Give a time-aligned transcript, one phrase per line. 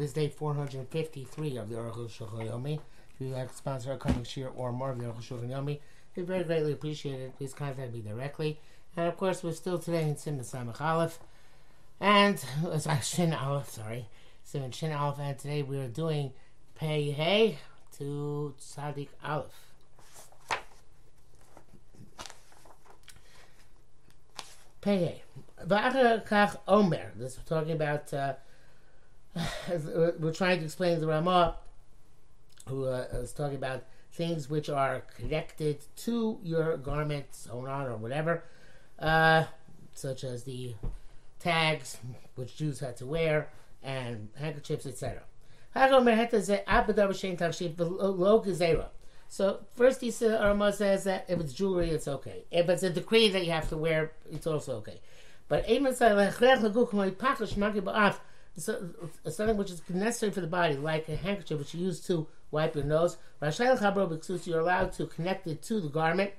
[0.00, 2.76] This is day 453 of the Shulchan Yomi.
[2.76, 2.80] If
[3.18, 5.78] you'd like to sponsor a coming year or more of the Shulchan Yomi,
[6.16, 7.36] we very greatly appreciate it.
[7.36, 8.58] Please contact me directly.
[8.96, 11.18] And of course, we're still today in Siman Samach Aleph.
[12.00, 12.38] And,
[12.78, 14.08] sorry, Shin Aleph, sorry.
[14.50, 15.18] Siman Shin Aleph.
[15.20, 16.32] And today we are doing
[16.76, 17.58] Pei Hey
[17.98, 19.52] to Tzadik Aleph.
[24.80, 25.22] Pei Hey.
[26.66, 27.12] Omer.
[27.16, 28.14] This we're talking about.
[28.14, 28.32] Uh,
[29.68, 31.56] we're trying to explain the Ramah,
[32.68, 37.96] who uh, is talking about things which are connected to your garment, sewn on or
[37.96, 38.44] whatever,
[38.98, 39.44] uh,
[39.94, 40.74] such as the
[41.38, 41.98] tags
[42.34, 43.48] which Jews had to wear
[43.82, 45.22] and handkerchiefs, etc.
[49.28, 52.44] So first he said, Arma says that if it's jewelry, it's okay.
[52.50, 55.00] If it's a decree that you have to wear, it's also okay.
[55.48, 55.64] But
[58.56, 58.90] so,
[59.28, 62.74] something which is necessary for the body, like a handkerchief which you use to wipe
[62.74, 63.16] your nose.
[63.40, 66.32] You're allowed to connect it to the garment.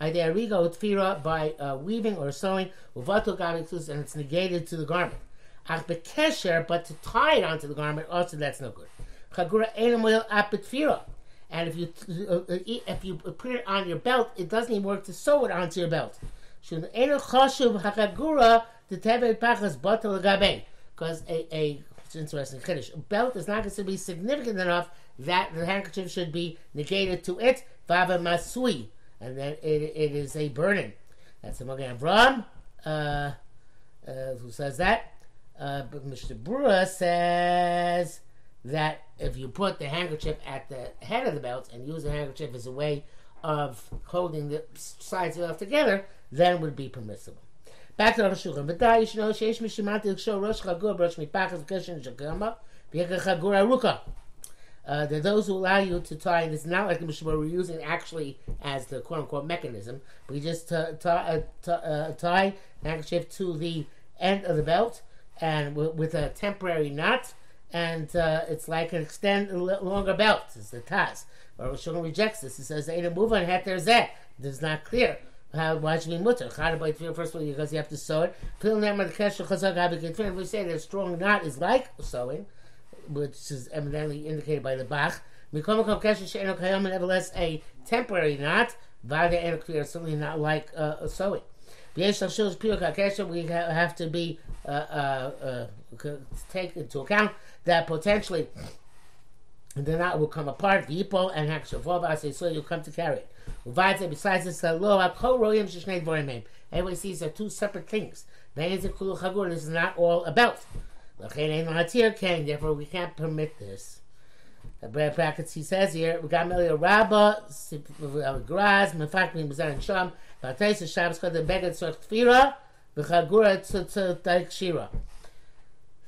[0.00, 5.20] by uh, weaving or sewing, and it's negated to the garment.
[5.68, 8.88] But to tie it onto the garment, also that's no good.
[9.32, 11.02] Chagura Enamoil Apitfira.
[11.50, 11.92] And if you
[12.28, 15.44] uh, uh, if you put it on your belt, it doesn't even work to sew
[15.44, 16.18] it onto your belt
[20.94, 22.90] because a, a it's interesting Kiddush.
[23.08, 27.38] belt is not going to be significant enough that the handkerchief should be negated to
[27.38, 28.88] it, Vava Masui,
[29.20, 30.92] and then it, it is a burning.
[31.42, 32.44] That's the Magen Avram,
[32.84, 33.32] uh,
[34.06, 35.12] uh, who says that.
[35.58, 38.20] Uh, but Mishnah Berurah says
[38.64, 42.10] that if you put the handkerchief at the head of the belt and use the
[42.10, 43.04] handkerchief as a way
[43.42, 47.42] of holding the sides of it together, then would be permissible.
[47.96, 48.44] Back to Rosh.
[48.44, 52.56] But you should know sheish mishimat l'ksho rosh chagur rosh mipachas v'keshin shagama
[52.92, 54.00] v'yeka chagur aruka.
[54.86, 57.28] Uh, there are those who allow you to tie, and it's not like the Mishnah
[57.38, 60.00] we're using actually as the quote unquote mechanism.
[60.28, 63.86] We just t- t- uh, t- uh, tie the handkerchief to the
[64.18, 65.02] end of the belt
[65.40, 67.34] and w- with a temporary knot,
[67.72, 70.46] and uh, it's like an extend longer belt.
[70.56, 71.26] It's the Taz.
[71.58, 72.56] Or Shulchan rejects this.
[72.56, 74.08] He says, "Ain't a move on heter zeh."
[74.38, 75.18] This is not clear.
[75.54, 76.46] How, why should be mutter?
[76.46, 78.34] Chada by tefillah, first of all, because you have to sew it.
[78.60, 82.46] Pil nemar the kesher chazak habik We say that a strong knot is like sewing,
[83.08, 85.20] which is evidently indicated by the Bach.
[85.52, 88.74] Mikom kom kesher she'eno kayam, nevertheless, a temporary knot.
[89.04, 91.42] Vada eno kfir, certainly not like uh, sewing.
[91.94, 95.66] B'yesh shil's piyok kesher, we have to be uh, uh,
[96.02, 96.16] uh,
[96.50, 97.32] take into account
[97.64, 98.48] that potentially
[99.74, 100.86] the knot will come apart.
[100.86, 103.31] V'yipo and hakshavob, so you come to carry it.
[103.64, 106.42] Besides this, dvorim
[106.72, 108.24] Everybody sees there are two separate things.
[108.54, 110.58] This is not all about.
[111.18, 114.00] Therefore, we can't permit this.
[114.80, 117.44] The brackets he says here, we got Melia Rabba,
[118.46, 122.54] Graz, Mefak Mim Zan Sham, Batais Shabbos called the Beged Sort Kfira,
[122.96, 124.88] V'chagura Tzutaik Shira.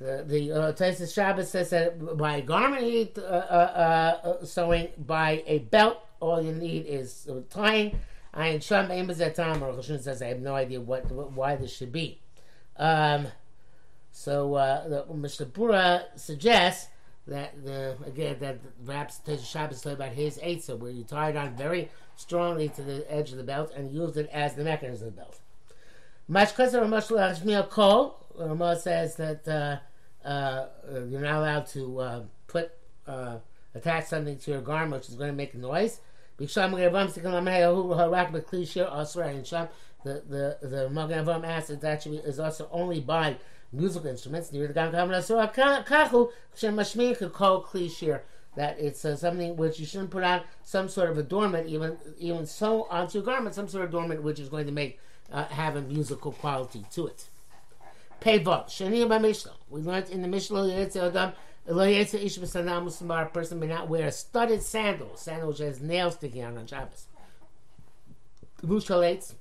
[0.00, 5.60] The the uh, Taisus Shabbos says that by garment uh, uh, uh, sewing, by a
[5.60, 7.98] belt all you need is tying.
[8.32, 11.74] I am Sham Time or Rosh says I have no idea what, what why this
[11.74, 12.20] should be.
[12.76, 13.28] Um,
[14.10, 16.88] so uh, the, Mishnah Berurah suggests
[17.26, 21.36] that the again that perhaps Tesha Shabbos talking about his eitzah, where you tie it
[21.36, 25.08] on very strongly to the edge of the belt and use it as the mechanism
[25.08, 25.38] of the belt.
[26.26, 30.66] Much Mashkasa Ramosh Kol Ramah says that uh, uh,
[31.08, 32.72] you're not allowed to uh, put
[33.06, 33.36] uh,
[33.74, 36.00] attach something to your garment which is going to make noise.
[36.36, 36.46] The
[40.28, 43.36] the the Magen Avraham asks it actually is also only by
[43.72, 44.50] musical instruments.
[48.56, 52.46] That it's uh, something which you shouldn't put on some sort of adornment, even even
[52.46, 55.00] so onto your garment, some sort of adornment which is going to make
[55.32, 57.28] uh, have a musical quality to it.
[58.20, 59.52] Pevot Shani Mishnah.
[59.70, 60.62] We learned in the Mishnah
[63.22, 66.66] a person may not wear a studded sandal, sandal which has nails sticking out on
[66.66, 67.06] Shabbos.
[68.62, 69.34] Vushalates,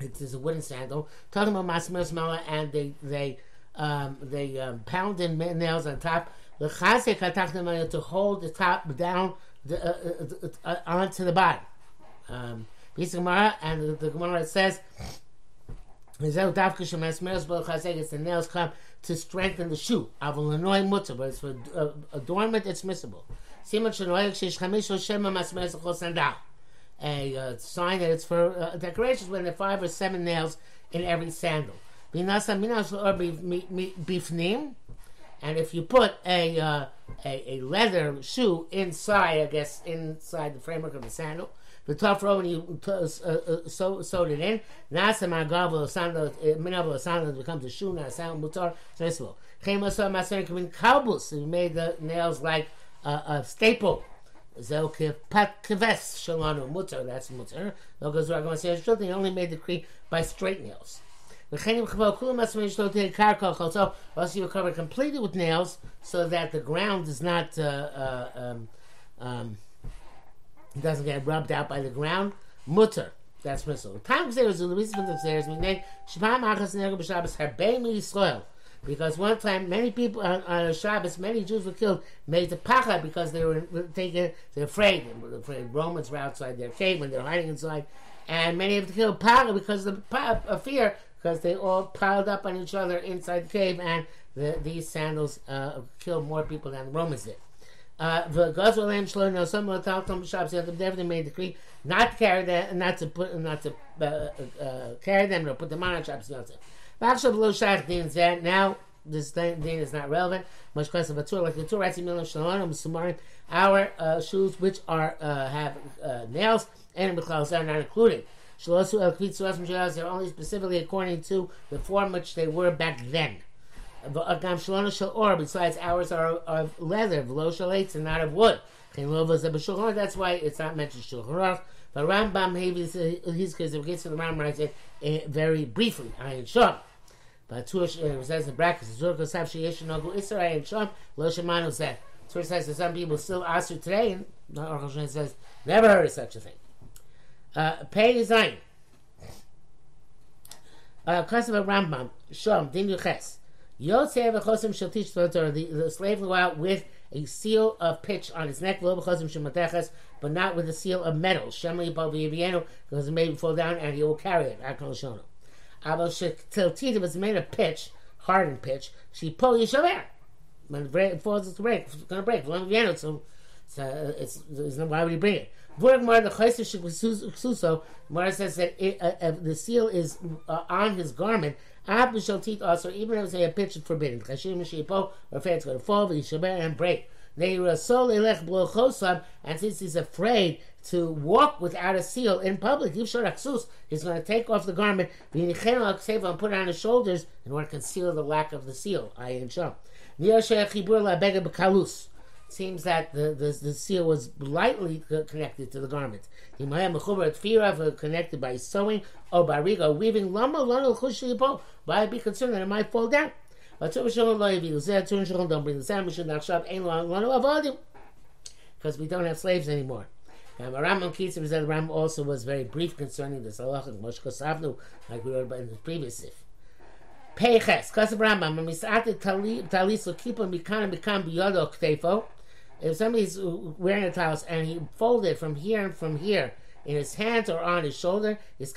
[0.00, 1.08] it is a wooden sandal.
[1.30, 3.38] Talking about Masmer Smela, and they they
[3.76, 6.32] um, they um, pound in nails on top.
[6.60, 6.68] To
[8.00, 9.34] hold the top down
[9.64, 11.62] the, uh, uh, uh, onto the bottom.
[12.28, 12.66] Um,
[12.96, 14.80] and the, the Gemara says
[16.20, 16.36] it's
[18.10, 18.70] the nails come
[19.04, 20.10] to strengthen the shoe.
[20.20, 23.22] Avalanoy mutter, but it's for uh, adornment, it's miscible.
[27.02, 30.56] A uh, sign that it's for uh, decorations when there are five or seven nails
[30.92, 31.74] in every sandal.
[34.06, 34.74] Bifnim,
[35.42, 36.86] And if you put a, uh,
[37.24, 41.50] a, a leather shoe inside, I guess, inside the framework of the sandal,
[41.86, 44.60] the tough row and you t- uh, uh, sew, sewed it in.
[44.92, 48.74] Nasa magavo sandal, minavo sandal becomes a shoe, not a sandal mutar.
[48.94, 49.36] So this will.
[49.64, 51.32] Chema maser come in kabus.
[51.32, 52.68] We made the nails like
[53.04, 54.04] uh, a staple.
[54.60, 54.88] Zel
[55.30, 57.04] pat keves shalanu mutar.
[57.06, 57.72] That's mutar.
[58.00, 61.00] No goes I'm going to say only made the decree by straight nails.
[61.52, 61.70] Also,
[64.34, 68.68] you cover completely with nails so that the ground is not uh, uh, um,
[69.20, 69.58] um,
[70.80, 72.32] doesn't get rubbed out by the ground.
[72.66, 73.12] Mutter.
[73.42, 74.00] That's missile.
[74.04, 75.44] Time is the reason for the stairs.
[75.46, 78.42] Shapam achas nego.
[78.86, 83.00] Because one time, many people on, on Shabbos, many Jews were killed, made the pacha
[83.02, 83.60] because they were
[83.94, 85.06] taken, they're afraid.
[85.06, 87.86] They were afraid Romans were outside their cave when they're hiding inside.
[88.28, 92.44] And many of them killed pacha because of, the, fear, because they all piled up
[92.44, 96.86] on each other inside the cave, and the, these sandals uh, killed more people than
[96.86, 97.36] the Romans did.
[97.98, 101.24] Uh, the Gazal Lam Shlo, now some of the Talmud shops have definitely made a
[101.24, 104.04] decree not to carry them, not to put, not to uh,
[104.62, 106.28] uh, carry them, or put them on shops.
[107.00, 108.42] Vachshav Lo Shach Din Zed.
[108.42, 108.76] Now
[109.06, 110.46] this din is not relevant.
[110.74, 111.80] Much less of a tour like the tour.
[111.80, 113.16] Ratzi Milam Shalonim Sumarim.
[113.50, 116.66] Our uh, shoes, which are uh, have uh, nails
[116.96, 118.26] and B'Klaus are not included.
[118.58, 123.00] Shalosu El Kvitz Suas They're only specifically according to the form which they were back
[123.06, 123.36] then.
[124.12, 128.60] Besides, ours are of leather, V'lo and not of wood.
[128.94, 131.60] That's why it's not mentioned Shulchan.
[131.92, 136.12] But Rambam, his if it gets to the Rambam, it uh, very briefly.
[136.20, 136.76] Ayin Shom.
[137.46, 141.72] But Tush uh, says in brackets, Zur Kosav Sheyesh Nagu Isser Ayin Shom, Lo Shemanu
[141.72, 141.98] said.
[142.28, 145.34] Tur says that some people still ask you today, and Aruch says,
[145.64, 146.54] never heard of such a thing.
[147.54, 148.56] Uh, Pei Zayin.
[151.06, 153.36] Uh, Kosav Rambam, Shom, Din Yuches.
[153.80, 155.50] Yotzei v'chosim shall teach the Torah.
[155.50, 159.90] The slave will go out with a seal of pitch on his neck, lo b'chosim
[160.20, 161.48] but not with a seal of metal.
[161.48, 164.62] Shemli b'avienu, because it him fall down, and he will carry it.
[164.62, 165.20] Akol shono.
[165.84, 168.90] Abel shetiltita was made of pitch, hardened pitch.
[169.12, 170.02] She pull yishaver.
[170.68, 171.82] When it falls, it's break.
[171.82, 172.44] It's going to break.
[172.96, 173.22] So,
[173.66, 175.52] so it's, it's, why would he bring it?
[175.78, 176.30] Mara the
[177.34, 180.18] Suso, Mara says that it, uh, uh, the seal is
[180.48, 181.56] uh, on his garment.
[181.86, 184.20] Ab shall teeth also, even if say a pitch is forbidden.
[184.20, 187.08] Chashim Shipo, or if it's going to fall, Yishaber and break.
[187.36, 187.66] And
[189.58, 194.66] since he's afraid to walk without a seal in public, he's going to take off
[194.66, 198.66] the garment and put it on his shoulders in order to conceal the lack of
[198.66, 199.12] the seal.
[199.18, 199.74] I am sure
[202.54, 206.28] seems that the, the, the seal was lightly connected to the garment.
[207.98, 209.02] Connected by sewing
[209.32, 210.32] or by rigo weaving.
[210.32, 213.32] Why I be concerned that it might fall down?
[213.78, 213.96] Because
[218.98, 220.06] we don't have slaves anymore.
[220.58, 224.00] And Rambam Kitzur said Ram also was very brief concerning this halacha,
[225.10, 226.44] like we read about in the previous sif.
[227.34, 229.18] Peiches, Kasav Rambam, Misate
[229.68, 232.24] Talis Kippur Mikan Mikam Biyodo Ktefo.
[232.84, 236.52] If somebody's wearing a talis and he folded from here and from here
[236.84, 238.74] in his hands or on his shoulder, if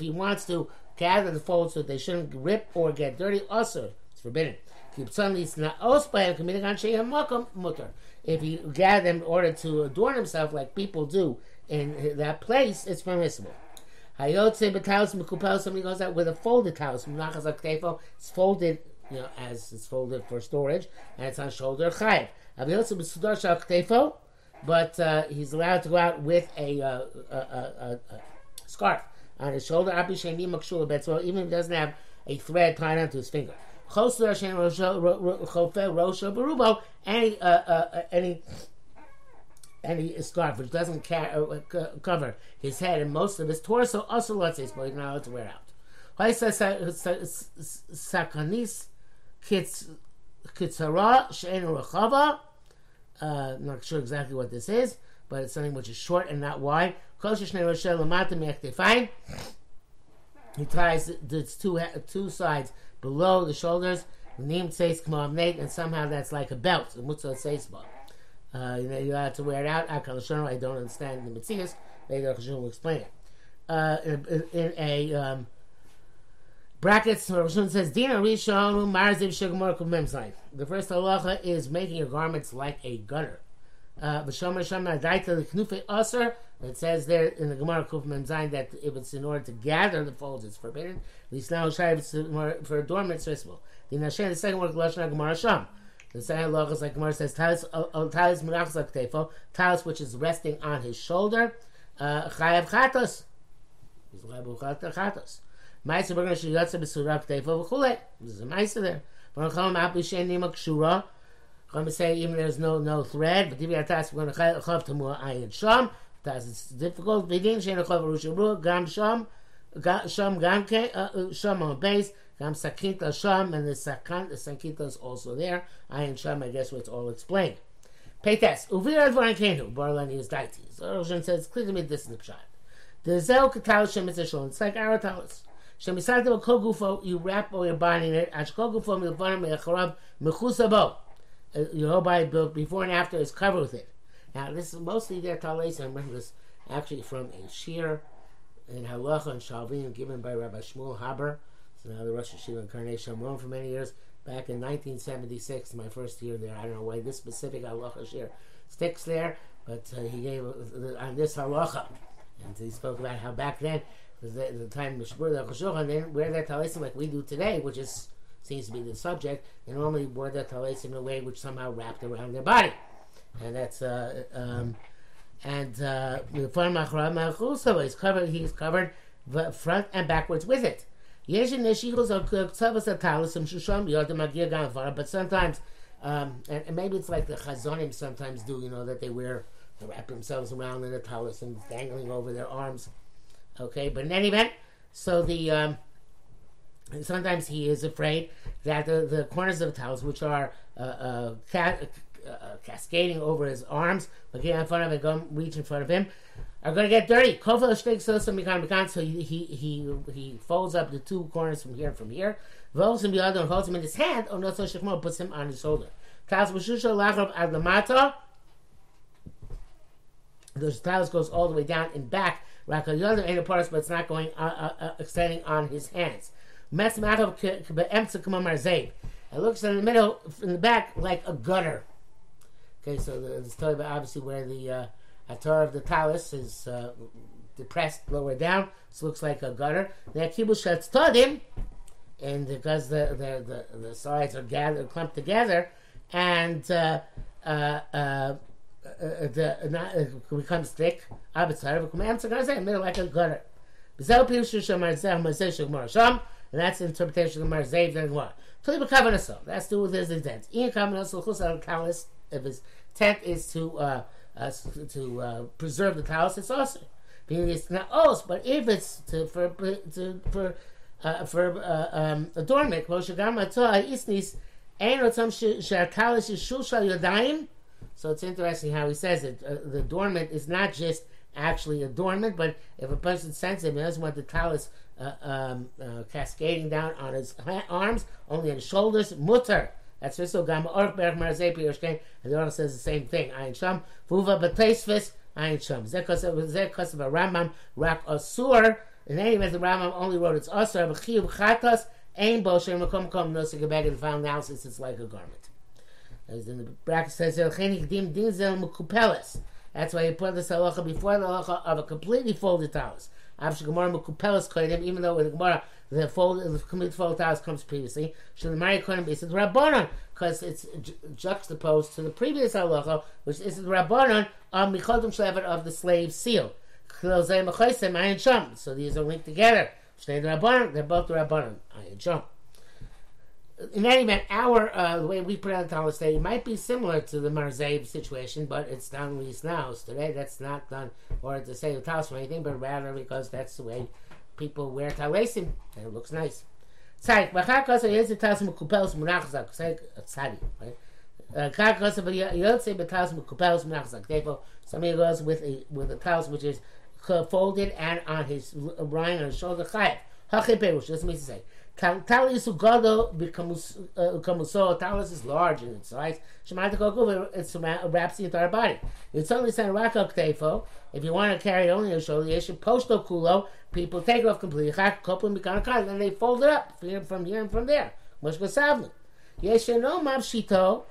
[0.00, 4.22] he wants to gather the folds so they shouldn't rip or get dirty, also it's
[4.22, 4.54] forbidden.
[4.96, 5.18] If
[5.78, 6.00] oh,
[8.26, 11.36] he gather them in order to adorn himself like people do
[11.68, 13.52] in that place, it's permissible.
[14.18, 15.60] Hayotze b'taus mikupel.
[15.60, 17.06] Somebody goes out with a folded taus.
[18.16, 18.78] It's folded,
[19.10, 22.28] you know, as it's folded for storage, and it's on shoulder chayiv.
[24.66, 28.20] But uh, he's allowed to go out with a, uh, a, a, a
[28.66, 29.02] scarf
[29.38, 29.92] on his shoulder.
[29.92, 31.94] Even if he doesn't have
[32.26, 33.54] a thread tied onto his finger.
[37.06, 38.42] Any uh, uh, any
[39.84, 41.56] any scarf which doesn't uh,
[42.00, 45.30] cover his head and most of his torso, also lets his but not allowed to
[45.30, 45.60] wear out.
[47.92, 48.86] Sakanis
[49.44, 52.38] kitzara she'en rechava.
[53.20, 54.96] Uh, not sure exactly what this is,
[55.28, 56.96] but it's something which is short and not wide.
[60.56, 64.04] He ties the two two sides below the shoulders.
[64.36, 66.96] Name says and somehow that's like a belt.
[66.98, 67.68] Mutzah says
[68.52, 69.90] uh, you know, you have to wear it out.
[69.90, 71.74] I don't understand the.
[72.08, 73.10] Later, Chashon will explain it.
[73.68, 75.46] Uh, in, in, a um,
[76.84, 80.32] brackets, Rishon says, Dina Rishon Marziv Shigmar Memsai.
[80.52, 83.40] The first halacha is making your garments like a gunner.
[84.02, 86.36] Uh, V'shomer Shomer Adaita the Knufe Aser.
[86.62, 90.04] It says there in the Gemara Kuf Zayin that if it's in order to gather
[90.04, 91.00] the folds, it's forbidden.
[91.30, 93.62] Least now Shai for adornment, it's permissible.
[93.88, 95.66] The Nashen, the second word, Lashon Gemara Sham.
[96.12, 100.82] The second law is like Gemara says, Talis Munachs Tefo, Talis which is resting on
[100.82, 101.56] his shoulder,
[101.98, 103.22] uh, Chayav Chatos.
[104.12, 105.40] He's Chayav Chatos.
[105.86, 107.98] Ma'aser Bergen Shiyatsa B'Surak Tefo V'chulei.
[108.20, 109.02] There's a Ma'aser there.
[109.36, 111.04] Chom Api Shen Nima Kshura.
[111.70, 114.86] Going to say even there's no no thread, but Divi Atas we're going to chav
[114.86, 115.90] tamur ayin sham.
[116.22, 117.28] That's it's difficult.
[117.28, 119.26] Vidin shen chav rusharu gam sham,
[120.06, 122.12] sham gam ke uh, uh, sham on base.
[122.38, 125.66] Gam Sakinta Sham, and the Sakan, the Sakinta is also there.
[125.90, 127.56] Ayin Sham, I guess, where it's all explained.
[128.24, 130.72] Peites, Uvir Advaran Kenu, Barlani is Daiti.
[130.72, 132.34] So Roshan says, clear to me this in the pshat.
[133.04, 135.44] The Zel Katal Shem is It's like our talis.
[135.84, 138.30] Shem Isarta Kogufo, you wrap all your body in it.
[138.32, 140.96] Ash Kogufo, Milvanim, Mecharav, Mechusabo.
[141.74, 142.24] Your whole body
[142.54, 143.88] before and after is covered with it.
[144.34, 145.80] Now, this is mostly their talis.
[145.80, 146.32] I remember this
[146.70, 148.00] actually from a shir
[148.66, 151.38] in Halacha and Shaalvim given by Rabbi Shmuel Haber
[151.82, 153.92] so now the Rosh Yeshiva in Karnei Shomron for many years.
[154.24, 158.30] Back in 1976, my first year there, I don't know why this specific halacha shir
[158.70, 159.36] sticks there,
[159.66, 161.86] but uh, he gave uh, on this halacha,
[162.42, 163.82] and he spoke about how back then,
[164.24, 167.78] at the time the Shulchan they didn't wear their talisim like we do today, which
[167.78, 168.08] is
[168.42, 169.46] seems to be the subject.
[169.66, 172.72] They normally wore their talisim in a way which somehow wrapped around their body,
[173.42, 174.76] and that's uh, um,
[175.44, 178.28] and uh, the is covered.
[178.30, 178.92] He's covered
[179.52, 180.86] front and backwards with it.
[181.26, 181.48] But
[185.08, 185.60] sometimes,
[186.02, 189.46] um, and, and, maybe it's like the chazonim sometimes do, you know, that they wear,
[189.80, 192.90] they wrap themselves around in the talis and dangling over their arms.
[193.60, 194.52] Okay, but in any event,
[194.92, 195.78] so the, um,
[197.02, 198.30] sometimes he is afraid
[198.64, 201.76] that the, the corners of the talus, which are uh, uh, ca-
[202.28, 204.08] uh, cascading over his arms,
[204.40, 206.06] get in front of him, go reach in front of him,
[206.64, 207.38] are going to get dirty.
[207.44, 212.38] So he, he, he, he folds up the two corners from here and from here.
[212.74, 214.26] Volts him the other and holds him in his hand.
[214.30, 214.66] Or not so
[214.98, 215.86] puts him on his shoulder.
[220.56, 222.46] The talis goes all the way down and back.
[222.66, 225.88] Raka the other ain't parts, but it's not going uh, uh, uh, extending on his
[225.88, 226.32] hands.
[226.72, 226.98] It
[229.40, 231.84] looks in the middle, in the back, like a gutter.
[232.82, 234.86] Okay, so the, it's talking about obviously where the uh,
[235.30, 236.92] Atar of the talus is uh,
[237.56, 239.90] depressed lower down, so it looks like a gutter.
[240.12, 241.40] The kibush todim,
[242.22, 245.70] and because the, the, the, the, sides are gathered, clumped together,
[246.12, 247.00] and uh,
[247.44, 248.34] uh, uh,
[250.30, 251.04] becomes thick.
[251.34, 253.42] Abitzar, middle like a gutter.
[253.96, 254.06] And
[256.60, 258.36] that's the interpretation of marzeh then what
[258.66, 259.38] and Gemara.
[259.44, 260.48] That's to do with his intent.
[260.54, 262.62] Ian Kavanah if his
[262.94, 264.02] intent is to uh,
[264.36, 264.50] uh,
[264.90, 266.80] to uh, preserve the talus, it's also
[267.26, 268.22] because it's not os.
[268.22, 269.48] But if it's to for
[269.94, 270.54] to for
[271.02, 274.36] uh, for uh, um, adornment, isnis
[277.96, 279.42] so it's interesting how he says it.
[279.46, 281.04] Uh, the adornment is not just
[281.36, 284.70] actually adornment, but if a person's sensitive, doesn't want the talus
[285.00, 287.34] uh, um, uh, cascading down on his
[287.68, 289.70] arms, only on his shoulders, mutter.
[290.00, 293.30] That's Riso Gam Orch Berg Marzei Pirishkein, and the Orch says the same thing.
[293.30, 295.84] Ayin Sham, Vuva B'Teisvis, Ayin Sham.
[295.84, 300.92] Zekos of a Rambam, Rak Asur, in any event, the Rambam only wrote it's Asur,
[300.92, 301.86] B'Chiyuv Chatas,
[302.16, 305.43] Ein Bo Shem Makom Kom Nosik Gebeg, and found analysis, it's like a garment.
[306.28, 307.36] As in the bracket says.
[307.36, 307.58] That's
[309.92, 313.08] why he put this halacha before the halacha of a completely folded talus.
[313.40, 317.40] Avsh Gemara Mukupelis Koidim, even though with the Gemara the fold, the complete fold house
[317.40, 318.14] comes previously.
[318.38, 323.56] Shalimari Kohen is the Rabbanon, because it's ju- juxtaposed to the previous halacha, which is
[323.56, 326.52] the Rabbanon on Michodim Shlevet of the slave seal.
[327.00, 329.70] So these are linked together.
[330.06, 332.22] They're both the Rabbanon, Ayin Sham
[333.74, 337.00] in any event, our uh, the way we put on the today might be similar
[337.00, 339.82] to the Marzaib situation, but it's done with nows.
[339.82, 343.56] Today, that's not done or to say the talis or anything, but rather because that's
[343.56, 343.88] the way
[344.36, 346.44] people wear talisim and it looks nice.
[347.02, 347.32] Tzadik,
[348.94, 349.48] munachzak.
[349.60, 350.76] Uh, Tzadik, right?
[351.34, 352.02] V'char kosa
[353.64, 354.06] munachzak.
[354.06, 356.60] Therefore, somebody goes with a with a talis which is
[357.28, 359.64] folded and on his uh, lying on his shoulder.
[359.64, 359.98] Chayev,
[361.76, 363.12] Talis ugado
[364.22, 364.78] kamuso.
[364.78, 366.18] Talis is large in its size.
[366.46, 368.78] Shemata kokuv it wraps the entire body.
[369.12, 370.66] It's only sent raka ktefo.
[370.92, 373.48] If you want to carry only you should posto kulo.
[373.72, 374.72] People take it off completely.
[374.72, 377.92] Chak koplim b'kan and they fold it up from here and from there.
[378.22, 378.90] Mushka savnu.
[379.40, 380.84] Yesh no mavshito.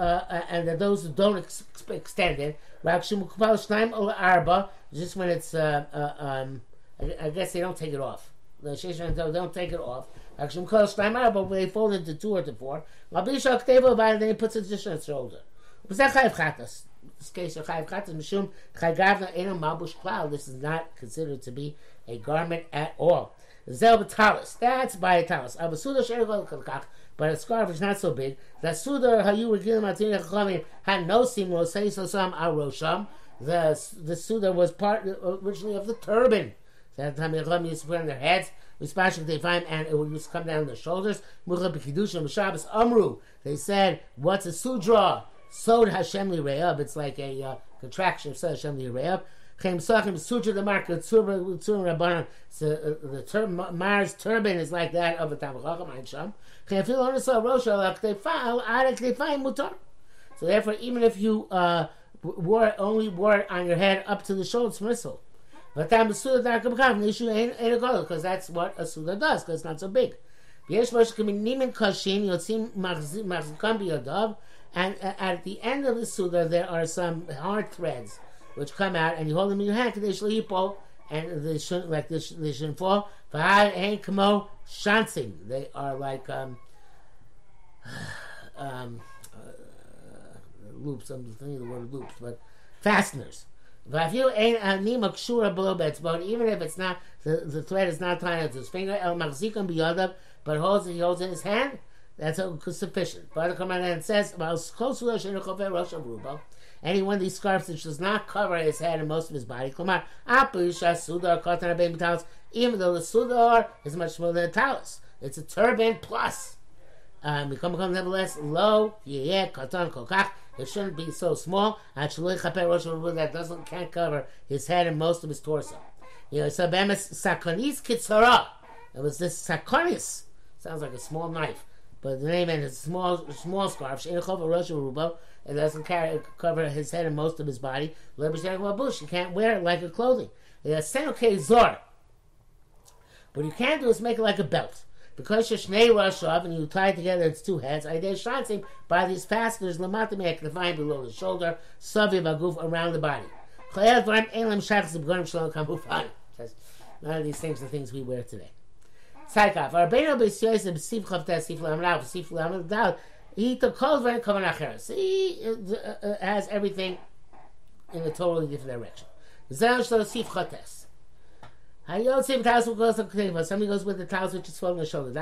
[0.00, 6.62] uh, and those who don't ex- extend it, arba, just when it's, uh, uh, um,
[7.00, 8.30] I, I, guess they don't take it off.
[8.62, 10.06] The don't take it off.
[10.40, 10.66] Actually,
[10.98, 12.82] arba, they fold into two or to four.
[13.10, 15.40] Rabbi Shak Teva, then he puts it just on his shoulder.
[15.86, 16.82] Was that Chayiv Chatas?
[17.18, 20.30] This case of Chayiv Chatas, Mishum Chayigavna Enam Mabush Klal.
[20.30, 21.76] This is not considered to be
[22.08, 23.34] a garment at all.
[23.70, 24.54] Zel talis.
[24.54, 25.56] That's by a talis.
[25.56, 26.84] Abasuda Shergol Kalkach
[27.20, 28.38] but a scarf is not so big.
[28.62, 33.08] The Sudar Hayu Regilim Atin Chachamim had no sim Rosei Sosam Arosham.
[33.38, 36.54] The the Sudar was part originally of the turban.
[36.96, 38.50] That time the Chachamim used to put on their heads.
[38.78, 41.22] They find and it would to come down their shoulders.
[41.46, 43.18] Amru.
[43.44, 46.80] They said, "What's a sudra?" Sod Hashem Lireab.
[46.80, 49.22] It's like a uh, contraction of Sod Hashem Lireab.
[49.60, 51.24] Chem Sachim Sutra the market Tzur
[51.62, 52.26] Rabbanan.
[52.48, 56.34] So uh, the term Mars turban is like that of a Tavachacham Ein Sham.
[56.66, 59.74] Chem Fil Onasa Rosha Lak Tefal Arek Tefai Mutar.
[60.38, 61.88] So therefore, even if you uh,
[62.22, 65.20] wore only wore it on your head up to the shoulders, missile.
[65.74, 69.42] But the Suda Darkam the issue ain't a go because that's what a Suda does
[69.42, 70.16] because it's not so big.
[70.68, 74.36] Yesh Moshe Kaminim Kashin Yotzim Machzikam Biyadav.
[74.74, 78.20] And uh, at the end of the Suda, there are some hard threads
[78.54, 80.12] which come out, and you hold them in your hand, they
[81.10, 82.30] and they shouldn't like this.
[82.30, 83.10] They shouldn't fall.
[83.34, 85.32] ain't kamo shancing.
[85.48, 86.56] They are like um,
[88.56, 89.00] um,
[89.34, 91.10] uh, loops.
[91.10, 92.40] I'm thinking of the word loops, but
[92.80, 93.46] fasteners.
[93.86, 94.32] But even
[96.48, 100.14] if it's not the, the thread is not tied to his finger, el machzikam biyadav,
[100.44, 101.78] but holds it, he holds it in his hand.
[102.16, 102.38] That's
[102.76, 103.30] sufficient.
[103.34, 106.38] But the command says, "Well, close to the
[106.82, 109.44] any one of these scarves which does not cover his head and most of his
[109.44, 109.68] body.
[109.72, 109.98] Even
[112.78, 116.56] though the sudar is much more than a talus, it's a turban plus.
[117.22, 120.30] Um, nevertheless low, yeah, katan kokach.
[120.60, 121.80] It shouldn't be so small.
[121.96, 125.76] That doesn't can't cover his head and most of his torso.
[126.30, 128.46] You know, so sakonis kitzara.
[128.94, 130.22] It was this sakonis.
[130.58, 131.64] Sounds like a small knife,
[132.02, 134.06] but the name is small small scarf.
[134.06, 137.94] It doesn't carry, cover his head and most of his body.
[138.18, 140.28] You can't wear it like a clothing.
[140.62, 140.94] What
[143.36, 144.84] you can do is make it like a belt.
[145.20, 149.24] Because Shnei Rashav and you tie together its two heads, I did shatzim by these
[149.24, 153.26] fasteners lamatim can find below the shoulder, saviv aguf around the body.
[157.02, 158.50] None of these things are things we wear today.
[159.32, 159.72] Tzaykav.
[159.72, 162.96] Arbeinu b'syoyz b'siv chavtes sif lamlav sif lamlav
[163.36, 165.40] he took Kol He
[166.02, 166.98] uh, has everything
[167.92, 169.06] in a totally different direction.
[171.90, 175.18] Somebody goes with the towels which is folding the shoulder.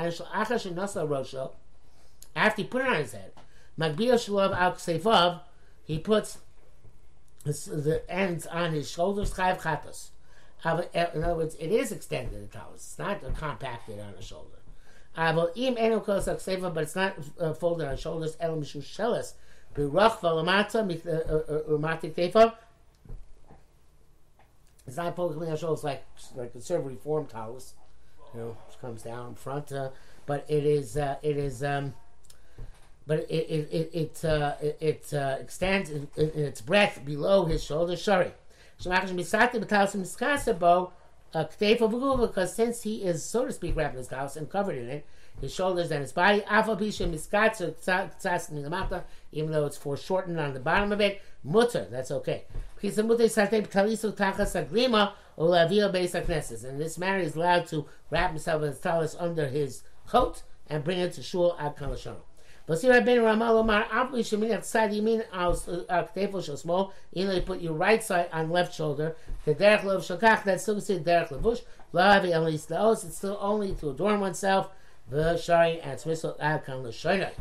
[2.35, 3.31] After he put it on his head,
[5.83, 6.37] he puts
[7.43, 9.33] the ends on his shoulders.
[10.63, 12.73] Uh, in other words, it is extended the towel.
[12.75, 14.57] It's not compacted on the shoulder.
[15.15, 18.37] But it's not uh, folded on shoulders.
[18.39, 19.33] El mishusheles
[19.73, 20.83] birach valamata
[21.67, 22.53] umati uh, uh, tefa.
[24.89, 26.03] It's not folded on shoulders like
[26.35, 27.75] like a serve reform towels,
[28.33, 29.71] you know, which comes down in front.
[29.71, 29.89] Uh,
[30.25, 31.63] but it is uh, it is.
[31.63, 31.93] Um,
[33.05, 37.45] but it it it it, uh, it, it uh, extends in, in, its breadth below
[37.45, 37.93] his shoulder.
[37.93, 37.99] Of
[42.27, 45.05] because since he is, so to speak, wrapped in his house and covered in it,
[45.41, 46.43] his shoulders and his body,
[49.31, 52.43] even though it's foreshortened on the bottom of it, mutter, that's okay.
[52.81, 52.97] In this
[56.97, 61.13] manner, he's allowed to wrap himself in his talis under his coat and bring it
[61.13, 62.17] to shul ad kalashon.
[62.69, 67.41] But see, Rabbeinu Ramal Omar, Avli Shemin side Yamin al uh, Ktefel Shel Small, you
[67.41, 71.63] put your right side on left shoulder, that's still considered Derech Levush,
[73.03, 74.69] it's still only to adorn oneself,
[75.09, 77.31] the Shari, and it's Misal Ad Kan L'Shoinai.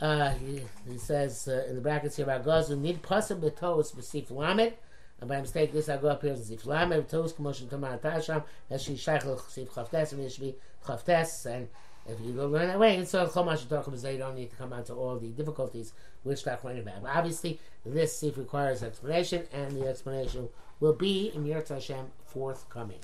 [0.00, 4.30] Uh, he, he says uh, in the brackets here about Gazun, need Pasam Betos Besif
[4.30, 4.74] Lamed,
[5.20, 8.44] and by mistake, this I go up here as Zif Lamed, Betos Commotion Tamar Tasham,
[8.68, 10.54] that she Shaykh Sif Chavtes, and it should be
[10.86, 11.68] Chavtes, and
[12.06, 14.72] if you go learn that way, and so Chomash Darkham you don't need to come
[14.72, 17.04] out to all the difficulties which Tachmanim have.
[17.04, 20.48] Obviously, this if requires explanation, and the explanation
[20.80, 23.00] will be in Yirtz Hashem forthcoming.